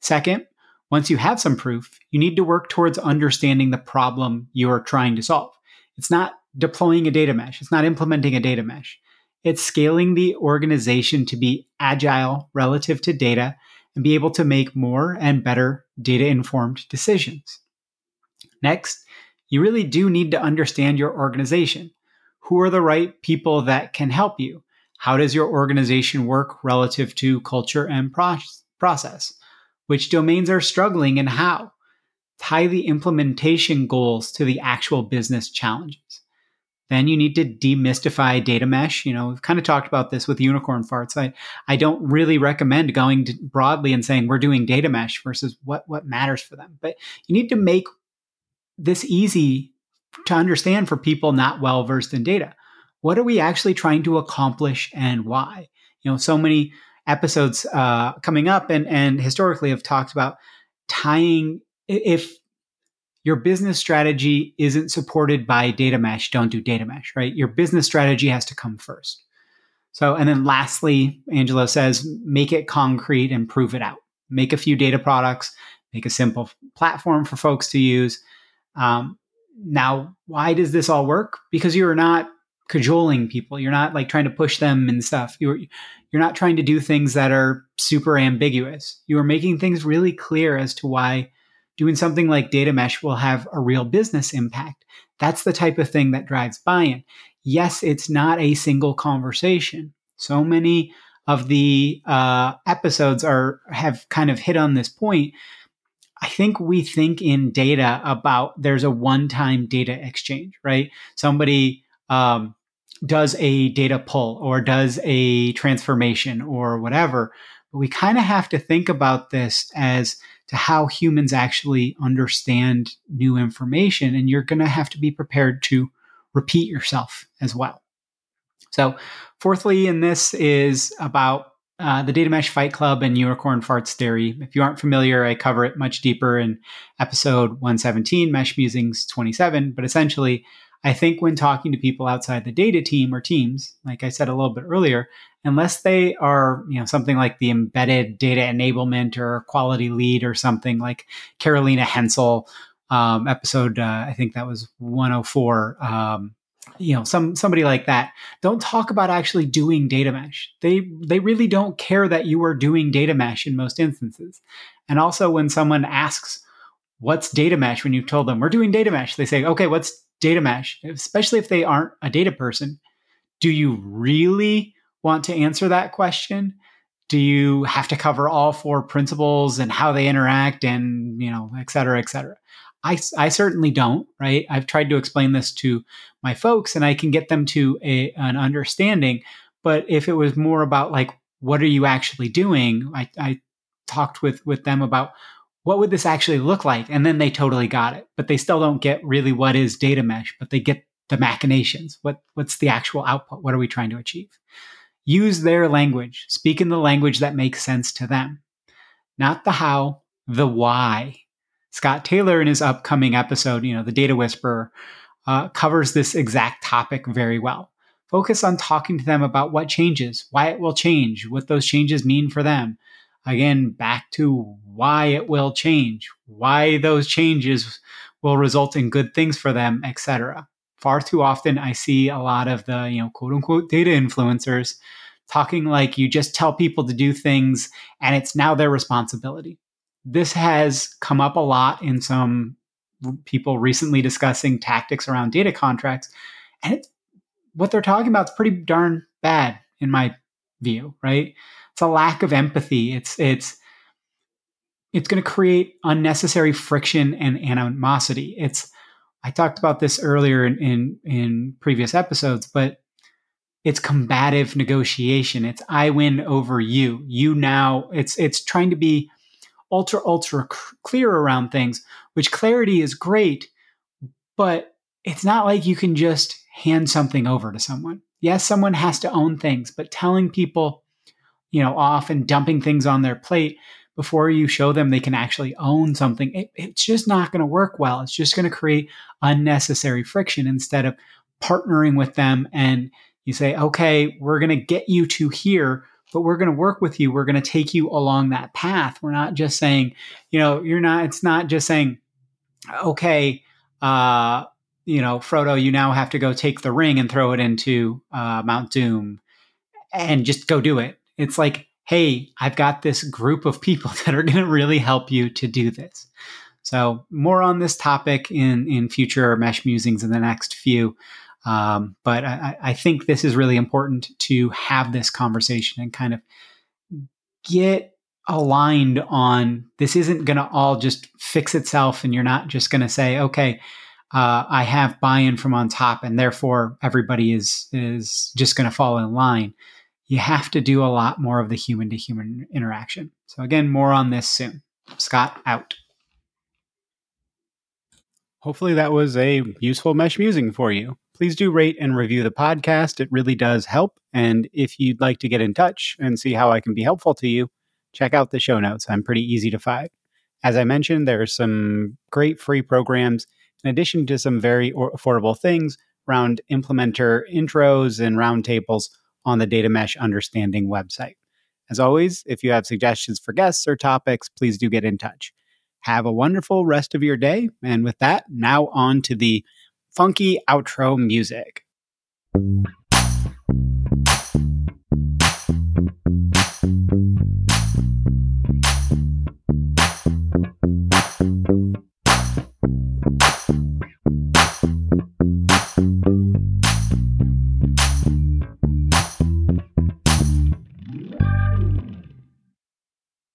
Second, 0.00 0.46
once 0.90 1.10
you 1.10 1.16
have 1.16 1.40
some 1.40 1.56
proof, 1.56 1.98
you 2.10 2.20
need 2.20 2.36
to 2.36 2.44
work 2.44 2.68
towards 2.68 2.98
understanding 2.98 3.70
the 3.70 3.78
problem 3.78 4.48
you're 4.52 4.80
trying 4.80 5.16
to 5.16 5.22
solve. 5.22 5.52
It's 5.96 6.10
not 6.10 6.34
deploying 6.56 7.06
a 7.06 7.10
data 7.10 7.34
mesh, 7.34 7.60
it's 7.60 7.72
not 7.72 7.84
implementing 7.84 8.34
a 8.34 8.40
data 8.40 8.62
mesh. 8.62 8.98
It's 9.44 9.62
scaling 9.62 10.14
the 10.14 10.34
organization 10.36 11.24
to 11.26 11.36
be 11.36 11.68
agile 11.78 12.50
relative 12.54 13.00
to 13.02 13.12
data 13.12 13.56
and 13.94 14.04
be 14.04 14.14
able 14.14 14.30
to 14.32 14.44
make 14.44 14.76
more 14.76 15.16
and 15.20 15.44
better 15.44 15.84
data 16.00 16.26
informed 16.26 16.88
decisions. 16.88 17.60
Next, 18.62 19.04
you 19.48 19.60
really 19.60 19.84
do 19.84 20.10
need 20.10 20.30
to 20.32 20.40
understand 20.40 20.98
your 20.98 21.16
organization. 21.16 21.90
Who 22.40 22.60
are 22.60 22.70
the 22.70 22.82
right 22.82 23.20
people 23.22 23.62
that 23.62 23.92
can 23.92 24.10
help 24.10 24.38
you? 24.38 24.62
How 24.98 25.16
does 25.16 25.34
your 25.34 25.48
organization 25.48 26.26
work 26.26 26.62
relative 26.64 27.14
to 27.16 27.40
culture 27.42 27.86
and 27.86 28.12
process? 28.12 29.34
Which 29.86 30.10
domains 30.10 30.50
are 30.50 30.60
struggling 30.60 31.18
and 31.18 31.28
how? 31.28 31.72
Tie 32.40 32.66
the 32.66 32.86
implementation 32.86 33.86
goals 33.86 34.32
to 34.32 34.44
the 34.44 34.60
actual 34.60 35.02
business 35.02 35.50
challenges. 35.50 36.17
Then 36.90 37.06
you 37.06 37.16
need 37.16 37.34
to 37.34 37.44
demystify 37.44 38.42
data 38.42 38.66
mesh. 38.66 39.04
You 39.04 39.12
know, 39.12 39.28
we've 39.28 39.42
kind 39.42 39.58
of 39.58 39.64
talked 39.64 39.86
about 39.86 40.10
this 40.10 40.26
with 40.26 40.40
unicorn 40.40 40.84
farts. 40.84 41.16
I, 41.16 41.34
I 41.66 41.76
don't 41.76 42.02
really 42.02 42.38
recommend 42.38 42.94
going 42.94 43.26
broadly 43.42 43.92
and 43.92 44.04
saying 44.04 44.26
we're 44.26 44.38
doing 44.38 44.64
data 44.64 44.88
mesh 44.88 45.22
versus 45.22 45.56
what, 45.64 45.84
what 45.86 46.06
matters 46.06 46.40
for 46.40 46.56
them. 46.56 46.78
But 46.80 46.96
you 47.26 47.34
need 47.34 47.48
to 47.48 47.56
make 47.56 47.86
this 48.78 49.04
easy 49.04 49.72
to 50.26 50.34
understand 50.34 50.88
for 50.88 50.96
people 50.96 51.32
not 51.32 51.60
well 51.60 51.84
versed 51.84 52.14
in 52.14 52.24
data. 52.24 52.54
What 53.00 53.18
are 53.18 53.24
we 53.24 53.38
actually 53.38 53.74
trying 53.74 54.02
to 54.04 54.18
accomplish 54.18 54.90
and 54.94 55.24
why? 55.24 55.68
You 56.02 56.10
know, 56.10 56.16
so 56.16 56.38
many 56.38 56.72
episodes 57.06 57.66
uh, 57.72 58.14
coming 58.20 58.48
up 58.48 58.70
and, 58.70 58.86
and 58.86 59.20
historically 59.20 59.70
have 59.70 59.82
talked 59.82 60.12
about 60.12 60.36
tying 60.88 61.60
if 61.86 62.36
your 63.28 63.36
business 63.36 63.78
strategy 63.78 64.54
isn't 64.56 64.88
supported 64.88 65.46
by 65.46 65.70
data 65.70 65.98
mesh, 65.98 66.30
don't 66.30 66.48
do 66.48 66.62
data 66.62 66.86
mesh, 66.86 67.12
right? 67.14 67.34
Your 67.34 67.46
business 67.46 67.84
strategy 67.84 68.26
has 68.28 68.46
to 68.46 68.56
come 68.56 68.78
first. 68.78 69.22
So, 69.92 70.14
and 70.14 70.26
then 70.26 70.44
lastly, 70.44 71.20
Angelo 71.30 71.66
says, 71.66 72.08
make 72.24 72.54
it 72.54 72.68
concrete 72.68 73.30
and 73.30 73.46
prove 73.46 73.74
it 73.74 73.82
out. 73.82 73.98
Make 74.30 74.54
a 74.54 74.56
few 74.56 74.76
data 74.76 74.98
products, 74.98 75.54
make 75.92 76.06
a 76.06 76.10
simple 76.10 76.48
platform 76.74 77.26
for 77.26 77.36
folks 77.36 77.70
to 77.72 77.78
use. 77.78 78.18
Um, 78.76 79.18
now, 79.62 80.16
why 80.26 80.54
does 80.54 80.72
this 80.72 80.88
all 80.88 81.04
work? 81.04 81.36
Because 81.52 81.76
you're 81.76 81.94
not 81.94 82.30
cajoling 82.70 83.28
people. 83.28 83.60
You're 83.60 83.72
not 83.72 83.92
like 83.92 84.08
trying 84.08 84.24
to 84.24 84.30
push 84.30 84.56
them 84.56 84.88
and 84.88 85.04
stuff. 85.04 85.36
You're 85.38 85.58
you're 86.12 86.22
not 86.22 86.34
trying 86.34 86.56
to 86.56 86.62
do 86.62 86.80
things 86.80 87.12
that 87.12 87.30
are 87.30 87.66
super 87.78 88.16
ambiguous. 88.16 89.02
You 89.06 89.18
are 89.18 89.24
making 89.24 89.58
things 89.58 89.84
really 89.84 90.12
clear 90.12 90.56
as 90.56 90.72
to 90.76 90.86
why 90.86 91.30
doing 91.78 91.96
something 91.96 92.28
like 92.28 92.50
data 92.50 92.72
mesh 92.72 93.02
will 93.02 93.16
have 93.16 93.48
a 93.52 93.60
real 93.60 93.84
business 93.84 94.34
impact. 94.34 94.84
That's 95.18 95.44
the 95.44 95.52
type 95.54 95.78
of 95.78 95.88
thing 95.88 96.10
that 96.10 96.26
drives 96.26 96.58
buy-in. 96.58 97.04
Yes, 97.44 97.82
it's 97.82 98.10
not 98.10 98.38
a 98.40 98.54
single 98.54 98.92
conversation. 98.92 99.94
So 100.16 100.44
many 100.44 100.92
of 101.26 101.48
the 101.48 102.02
uh, 102.04 102.54
episodes 102.66 103.24
are 103.24 103.60
have 103.70 104.06
kind 104.10 104.30
of 104.30 104.38
hit 104.38 104.56
on 104.56 104.74
this 104.74 104.88
point. 104.88 105.32
I 106.20 106.28
think 106.28 106.58
we 106.58 106.82
think 106.82 107.22
in 107.22 107.52
data 107.52 108.00
about 108.04 108.60
there's 108.60 108.82
a 108.84 108.90
one-time 108.90 109.66
data 109.66 109.92
exchange, 109.92 110.54
right? 110.64 110.90
Somebody 111.14 111.84
um, 112.08 112.56
does 113.06 113.36
a 113.38 113.68
data 113.68 114.00
pull 114.00 114.38
or 114.42 114.60
does 114.60 114.98
a 115.04 115.52
transformation 115.52 116.42
or 116.42 116.80
whatever. 116.80 117.32
But 117.72 117.78
we 117.78 117.88
kind 117.88 118.18
of 118.18 118.24
have 118.24 118.48
to 118.48 118.58
think 118.58 118.88
about 118.88 119.30
this 119.30 119.70
as 119.76 120.16
to 120.48 120.56
how 120.56 120.86
humans 120.86 121.32
actually 121.32 121.96
understand 122.02 122.92
new 123.08 123.36
information. 123.36 124.14
And 124.14 124.28
you're 124.28 124.42
going 124.42 124.58
to 124.58 124.66
have 124.66 124.90
to 124.90 124.98
be 124.98 125.10
prepared 125.10 125.62
to 125.64 125.90
repeat 126.34 126.68
yourself 126.68 127.26
as 127.40 127.54
well. 127.54 127.82
So, 128.70 128.96
fourthly, 129.40 129.86
in 129.86 130.00
this 130.00 130.34
is 130.34 130.94
about 131.00 131.52
uh, 131.78 132.02
the 132.02 132.12
Data 132.12 132.28
Mesh 132.28 132.48
Fight 132.48 132.72
Club 132.72 133.02
and 133.02 133.16
Unicorn 133.16 133.60
Farts 133.60 133.94
Theory. 133.94 134.36
If 134.40 134.56
you 134.56 134.62
aren't 134.62 134.80
familiar, 134.80 135.24
I 135.24 135.34
cover 135.34 135.64
it 135.64 135.78
much 135.78 136.00
deeper 136.00 136.38
in 136.38 136.58
episode 136.98 137.60
117, 137.60 138.32
Mesh 138.32 138.58
Musings 138.58 139.06
27. 139.06 139.72
But 139.72 139.84
essentially, 139.84 140.44
I 140.84 140.92
think 140.92 141.22
when 141.22 141.36
talking 141.36 141.72
to 141.72 141.78
people 141.78 142.06
outside 142.06 142.44
the 142.44 142.52
data 142.52 142.82
team 142.82 143.14
or 143.14 143.20
teams, 143.20 143.74
like 143.84 144.02
I 144.02 144.08
said 144.08 144.28
a 144.28 144.34
little 144.34 144.54
bit 144.54 144.64
earlier, 144.66 145.08
unless 145.44 145.82
they 145.82 146.14
are, 146.16 146.64
you 146.68 146.78
know, 146.78 146.84
something 146.84 147.16
like 147.16 147.38
the 147.38 147.50
embedded 147.50 148.18
data 148.18 148.40
enablement 148.40 149.16
or 149.16 149.44
quality 149.48 149.90
lead 149.90 150.24
or 150.24 150.34
something 150.34 150.78
like 150.78 151.06
Carolina 151.38 151.84
Hensel, 151.84 152.48
um, 152.90 153.28
episode, 153.28 153.78
uh, 153.78 154.04
I 154.08 154.14
think 154.16 154.34
that 154.34 154.46
was 154.46 154.68
104. 154.78 155.84
Um, 155.84 156.34
you 156.78 156.94
know, 156.94 157.04
some 157.04 157.34
somebody 157.34 157.64
like 157.64 157.86
that. 157.86 158.12
Don't 158.40 158.60
talk 158.60 158.90
about 158.90 159.10
actually 159.10 159.46
doing 159.46 159.88
data 159.88 160.12
mesh. 160.12 160.52
They 160.60 160.88
they 161.06 161.18
really 161.18 161.46
don't 161.46 161.78
care 161.78 162.06
that 162.08 162.26
you 162.26 162.42
are 162.44 162.54
doing 162.54 162.90
data 162.90 163.14
mesh 163.14 163.46
in 163.46 163.56
most 163.56 163.80
instances. 163.80 164.40
And 164.88 164.98
also, 164.98 165.30
when 165.30 165.48
someone 165.48 165.84
asks, 165.84 166.40
"What's 167.00 167.30
data 167.30 167.56
mesh?" 167.56 167.84
when 167.84 167.94
you've 167.94 168.06
told 168.06 168.28
them 168.28 168.38
we're 168.38 168.48
doing 168.48 168.70
data 168.70 168.90
mesh, 168.90 169.16
they 169.16 169.26
say, 169.26 169.44
"Okay, 169.44 169.66
what's 169.66 170.04
data 170.20 170.40
mesh, 170.40 170.80
especially 170.84 171.38
if 171.38 171.48
they 171.48 171.64
aren't 171.64 171.92
a 172.02 172.10
data 172.10 172.32
person, 172.32 172.78
do 173.40 173.50
you 173.50 173.80
really 173.82 174.74
want 175.02 175.24
to 175.24 175.34
answer 175.34 175.68
that 175.68 175.92
question? 175.92 176.54
Do 177.08 177.18
you 177.18 177.64
have 177.64 177.88
to 177.88 177.96
cover 177.96 178.28
all 178.28 178.52
four 178.52 178.82
principles 178.82 179.58
and 179.58 179.72
how 179.72 179.92
they 179.92 180.08
interact 180.08 180.64
and, 180.64 181.20
you 181.22 181.30
know, 181.30 181.50
et 181.58 181.70
cetera, 181.70 181.98
et 181.98 182.08
cetera? 182.08 182.36
I, 182.84 182.98
I 183.16 183.28
certainly 183.30 183.70
don't, 183.70 184.06
right? 184.20 184.46
I've 184.50 184.66
tried 184.66 184.90
to 184.90 184.96
explain 184.96 185.32
this 185.32 185.52
to 185.54 185.82
my 186.22 186.34
folks 186.34 186.76
and 186.76 186.84
I 186.84 186.94
can 186.94 187.10
get 187.10 187.28
them 187.28 187.46
to 187.46 187.78
a, 187.82 188.12
an 188.12 188.36
understanding. 188.36 189.22
But 189.64 189.86
if 189.88 190.08
it 190.08 190.12
was 190.12 190.36
more 190.36 190.62
about 190.62 190.92
like, 190.92 191.10
what 191.40 191.62
are 191.62 191.66
you 191.66 191.86
actually 191.86 192.28
doing? 192.28 192.92
I, 192.94 193.10
I 193.18 193.40
talked 193.86 194.22
with, 194.22 194.44
with 194.46 194.64
them 194.64 194.82
about 194.82 195.12
what 195.64 195.78
would 195.78 195.90
this 195.90 196.06
actually 196.06 196.38
look 196.38 196.64
like? 196.64 196.88
And 196.88 197.04
then 197.04 197.18
they 197.18 197.30
totally 197.30 197.68
got 197.68 197.94
it, 197.94 198.06
but 198.16 198.28
they 198.28 198.36
still 198.36 198.60
don't 198.60 198.82
get 198.82 199.04
really 199.04 199.32
what 199.32 199.56
is 199.56 199.76
data 199.76 200.02
mesh, 200.02 200.34
but 200.38 200.50
they 200.50 200.60
get 200.60 200.84
the 201.08 201.16
machinations. 201.16 201.98
What, 202.02 202.20
what's 202.34 202.58
the 202.58 202.68
actual 202.68 203.04
output? 203.04 203.42
What 203.42 203.54
are 203.54 203.58
we 203.58 203.68
trying 203.68 203.90
to 203.90 203.98
achieve? 203.98 204.30
Use 205.08 205.40
their 205.40 205.68
language, 205.68 206.26
speak 206.28 206.60
in 206.60 206.68
the 206.68 206.78
language 206.78 207.20
that 207.20 207.34
makes 207.34 207.62
sense 207.62 207.92
to 207.94 208.06
them, 208.06 208.42
not 209.16 209.44
the 209.44 209.52
how, 209.52 210.02
the 210.26 210.46
why. 210.46 211.16
Scott 211.70 212.04
Taylor, 212.04 212.40
in 212.40 212.46
his 212.46 212.60
upcoming 212.60 213.14
episode, 213.14 213.64
you 213.64 213.74
know, 213.74 213.82
The 213.82 213.92
Data 213.92 214.14
Whisperer, 214.14 214.70
uh, 215.26 215.48
covers 215.48 215.92
this 215.92 216.14
exact 216.14 216.62
topic 216.62 217.06
very 217.06 217.38
well. 217.38 217.70
Focus 218.08 218.44
on 218.44 218.56
talking 218.56 218.98
to 218.98 219.04
them 219.04 219.22
about 219.22 219.52
what 219.52 219.68
changes, 219.68 220.26
why 220.30 220.48
it 220.48 220.60
will 220.60 220.74
change, 220.74 221.26
what 221.28 221.48
those 221.48 221.64
changes 221.64 222.04
mean 222.04 222.28
for 222.28 222.42
them, 222.42 222.78
again 223.28 223.70
back 223.70 224.10
to 224.10 224.56
why 224.64 225.06
it 225.06 225.28
will 225.28 225.52
change 225.52 226.08
why 226.26 226.78
those 226.78 227.06
changes 227.06 227.78
will 228.22 228.36
result 228.36 228.74
in 228.74 228.90
good 228.90 229.14
things 229.14 229.36
for 229.36 229.52
them 229.52 229.82
etc 229.84 230.48
far 230.78 231.00
too 231.00 231.22
often 231.22 231.58
i 231.58 231.72
see 231.72 232.08
a 232.08 232.18
lot 232.18 232.48
of 232.48 232.64
the 232.64 232.88
you 232.90 233.00
know 233.00 233.10
quote 233.14 233.32
unquote 233.32 233.68
data 233.68 233.90
influencers 233.90 234.76
talking 235.30 235.64
like 235.64 235.98
you 235.98 236.08
just 236.08 236.34
tell 236.34 236.52
people 236.52 236.86
to 236.86 236.94
do 236.94 237.12
things 237.12 237.70
and 238.00 238.16
it's 238.16 238.34
now 238.34 238.54
their 238.54 238.70
responsibility 238.70 239.58
this 240.04 240.32
has 240.32 240.94
come 241.00 241.20
up 241.20 241.36
a 241.36 241.40
lot 241.40 241.82
in 241.82 242.00
some 242.00 242.56
people 243.24 243.58
recently 243.58 244.02
discussing 244.02 244.58
tactics 244.58 245.08
around 245.08 245.30
data 245.30 245.52
contracts 245.52 246.08
and 246.62 246.82
what 247.54 247.70
they're 247.70 247.82
talking 247.82 248.08
about 248.08 248.28
is 248.28 248.34
pretty 248.36 248.50
darn 248.50 249.04
bad 249.22 249.58
in 249.80 249.90
my 249.90 250.14
view 250.60 250.94
right 251.02 251.34
it's 251.78 251.82
a 251.82 251.86
lack 251.86 252.24
of 252.24 252.32
empathy. 252.32 252.92
It's 252.92 253.20
it's 253.20 253.56
it's 254.92 255.06
going 255.06 255.22
to 255.22 255.30
create 255.30 255.74
unnecessary 255.84 256.52
friction 256.52 257.14
and 257.14 257.38
animosity. 257.38 258.34
It's 258.36 258.72
I 259.24 259.30
talked 259.30 259.58
about 259.58 259.80
this 259.80 260.02
earlier 260.02 260.46
in, 260.46 260.58
in, 260.58 260.98
in 261.04 261.56
previous 261.60 261.94
episodes, 261.94 262.46
but 262.46 262.82
it's 263.64 263.80
combative 263.80 264.56
negotiation. 264.56 265.44
It's 265.44 265.62
I 265.68 265.90
win 265.90 266.20
over 266.20 266.60
you. 266.60 267.02
You 267.06 267.34
now. 267.34 267.90
It's 267.92 268.18
it's 268.18 268.42
trying 268.42 268.70
to 268.70 268.76
be 268.76 269.10
ultra 269.70 270.00
ultra 270.06 270.46
clear 270.82 271.10
around 271.10 271.50
things, 271.50 271.84
which 272.14 272.30
clarity 272.30 272.80
is 272.80 272.94
great, 272.94 273.48
but 274.36 274.76
it's 275.04 275.24
not 275.24 275.44
like 275.44 275.66
you 275.66 275.76
can 275.76 275.96
just 275.96 276.36
hand 276.54 276.88
something 276.88 277.26
over 277.26 277.52
to 277.52 277.58
someone. 277.58 278.00
Yes, 278.20 278.44
someone 278.44 278.74
has 278.74 278.98
to 279.00 279.10
own 279.10 279.38
things, 279.38 279.70
but 279.70 279.90
telling 279.90 280.30
people 280.30 280.84
you 281.50 281.62
know, 281.62 281.76
off 281.78 282.10
and 282.10 282.26
dumping 282.26 282.60
things 282.60 282.86
on 282.86 283.02
their 283.02 283.14
plate 283.14 283.58
before 283.98 284.30
you 284.30 284.46
show 284.46 284.72
them 284.72 284.90
they 284.90 285.00
can 285.00 285.12
actually 285.12 285.56
own 285.56 285.92
something, 285.92 286.32
it, 286.32 286.52
it's 286.54 286.84
just 286.84 287.08
not 287.08 287.32
going 287.32 287.40
to 287.40 287.46
work 287.46 287.80
well. 287.80 288.00
It's 288.00 288.14
just 288.14 288.36
going 288.36 288.44
to 288.44 288.56
create 288.56 288.88
unnecessary 289.22 290.04
friction 290.04 290.46
instead 290.46 290.84
of 290.84 290.94
partnering 291.42 291.98
with 291.98 292.14
them 292.14 292.48
and 292.52 292.92
you 293.24 293.32
say, 293.32 293.56
okay, 293.56 294.16
we're 294.20 294.38
going 294.38 294.50
to 294.50 294.64
get 294.64 294.88
you 294.88 295.04
to 295.08 295.30
here, 295.30 295.84
but 296.12 296.20
we're 296.20 296.36
going 296.36 296.48
to 296.48 296.56
work 296.56 296.80
with 296.80 297.00
you. 297.00 297.10
We're 297.10 297.24
going 297.24 297.42
to 297.42 297.50
take 297.50 297.74
you 297.74 297.90
along 297.90 298.28
that 298.28 298.54
path. 298.54 299.00
We're 299.02 299.10
not 299.10 299.34
just 299.34 299.58
saying, 299.58 299.96
you 300.30 300.38
know, 300.38 300.62
you're 300.62 300.78
not, 300.78 301.04
it's 301.04 301.24
not 301.24 301.48
just 301.48 301.66
saying, 301.66 301.98
okay, 302.84 303.42
uh, 303.82 304.44
you 304.84 305.02
know, 305.02 305.18
Frodo, 305.18 305.60
you 305.60 305.72
now 305.72 305.90
have 305.90 306.10
to 306.10 306.20
go 306.20 306.32
take 306.32 306.60
the 306.60 306.70
ring 306.70 307.00
and 307.00 307.10
throw 307.10 307.32
it 307.32 307.40
into 307.40 308.00
uh, 308.12 308.44
Mount 308.44 308.70
Doom 308.70 309.20
and 309.92 310.24
just 310.24 310.46
go 310.46 310.60
do 310.60 310.78
it. 310.78 311.00
It's 311.16 311.36
like, 311.36 311.67
hey, 311.88 312.28
I've 312.38 312.54
got 312.54 312.82
this 312.82 313.02
group 313.02 313.46
of 313.46 313.62
people 313.62 313.90
that 314.04 314.14
are 314.14 314.22
going 314.22 314.44
to 314.44 314.46
really 314.46 314.78
help 314.78 315.10
you 315.10 315.30
to 315.30 315.46
do 315.46 315.70
this. 315.70 316.06
So 316.62 317.06
more 317.10 317.42
on 317.42 317.60
this 317.60 317.76
topic 317.76 318.30
in 318.30 318.70
in 318.70 318.88
future 318.90 319.34
mesh 319.36 319.64
musings 319.64 320.04
in 320.04 320.10
the 320.10 320.20
next 320.20 320.54
few. 320.54 320.96
Um, 321.46 321.96
but 322.04 322.24
I, 322.24 322.56
I 322.60 322.72
think 322.74 323.06
this 323.06 323.24
is 323.24 323.36
really 323.36 323.56
important 323.56 324.10
to 324.18 324.50
have 324.50 324.92
this 324.92 325.08
conversation 325.08 325.82
and 325.82 325.92
kind 325.92 326.12
of 326.12 326.20
get 327.44 327.96
aligned 328.28 328.98
on 329.08 329.64
this 329.78 329.96
isn't 329.96 330.26
going 330.26 330.36
to 330.36 330.48
all 330.52 330.78
just 330.78 331.08
fix 331.18 331.54
itself 331.54 332.04
and 332.04 332.12
you're 332.12 332.22
not 332.22 332.48
just 332.48 332.70
going 332.70 332.82
to 332.82 332.88
say 332.88 333.18
okay 333.18 333.58
uh, 334.12 334.44
i 334.50 334.64
have 334.64 335.00
buy-in 335.00 335.34
from 335.38 335.54
on 335.54 335.66
top 335.66 336.04
and 336.04 336.18
therefore 336.18 336.76
everybody 336.82 337.32
is 337.32 337.68
is 337.72 338.30
just 338.36 338.54
going 338.54 338.68
to 338.68 338.74
fall 338.74 338.98
in 338.98 339.14
line 339.14 339.54
you 340.08 340.18
have 340.18 340.50
to 340.50 340.60
do 340.60 340.82
a 340.82 340.86
lot 340.86 341.20
more 341.20 341.40
of 341.40 341.48
the 341.48 341.56
human 341.56 341.90
to 341.90 341.96
human 341.96 342.46
interaction 342.52 343.10
so 343.26 343.42
again 343.42 343.68
more 343.68 343.92
on 343.92 344.10
this 344.10 344.28
soon 344.28 344.62
scott 344.96 345.40
out 345.46 345.74
hopefully 348.40 348.74
that 348.74 348.92
was 348.92 349.16
a 349.16 349.42
useful 349.60 349.94
mesh 349.94 350.18
musing 350.18 350.52
for 350.52 350.72
you 350.72 350.96
please 351.18 351.34
do 351.34 351.50
rate 351.50 351.76
and 351.80 351.96
review 351.96 352.22
the 352.22 352.30
podcast. 352.30 353.00
It 353.00 353.08
really 353.10 353.34
does 353.34 353.66
help. 353.66 353.98
And 354.12 354.48
if 354.52 354.78
you'd 354.78 355.00
like 355.00 355.18
to 355.18 355.28
get 355.28 355.40
in 355.40 355.52
touch 355.52 355.96
and 355.98 356.16
see 356.16 356.32
how 356.32 356.52
I 356.52 356.60
can 356.60 356.74
be 356.74 356.84
helpful 356.84 357.12
to 357.14 357.26
you, 357.26 357.48
check 357.92 358.14
out 358.14 358.30
the 358.30 358.38
show 358.38 358.60
notes. 358.60 358.86
I'm 358.88 359.02
pretty 359.02 359.22
easy 359.22 359.50
to 359.50 359.58
find. 359.58 359.88
As 360.44 360.56
I 360.56 360.62
mentioned, 360.62 361.08
there 361.08 361.20
are 361.20 361.26
some 361.26 361.98
great 362.12 362.40
free 362.40 362.62
programs 362.62 363.26
in 363.64 363.70
addition 363.70 364.06
to 364.06 364.18
some 364.18 364.38
very 364.38 364.70
affordable 364.70 365.36
things 365.36 365.76
around 366.08 366.40
implementer 366.52 367.22
intros 367.34 367.98
and 367.98 368.16
roundtables 368.16 368.88
on 369.24 369.38
the 369.38 369.46
Data 369.46 369.68
Mesh 369.68 369.96
Understanding 369.96 370.68
website. 370.68 371.14
As 371.70 371.78
always, 371.78 372.22
if 372.26 372.42
you 372.42 372.50
have 372.50 372.66
suggestions 372.66 373.18
for 373.18 373.32
guests 373.32 373.66
or 373.66 373.76
topics, 373.76 374.28
please 374.28 374.58
do 374.58 374.70
get 374.70 374.84
in 374.84 374.98
touch. 374.98 375.32
Have 375.80 376.06
a 376.06 376.12
wonderful 376.12 376.64
rest 376.64 376.94
of 376.94 377.02
your 377.02 377.16
day. 377.16 377.50
And 377.62 377.84
with 377.84 377.98
that, 377.98 378.24
now 378.28 378.66
on 378.68 379.02
to 379.02 379.14
the 379.14 379.44
funky 379.90 380.40
outro 380.48 380.98
music. 380.98 381.64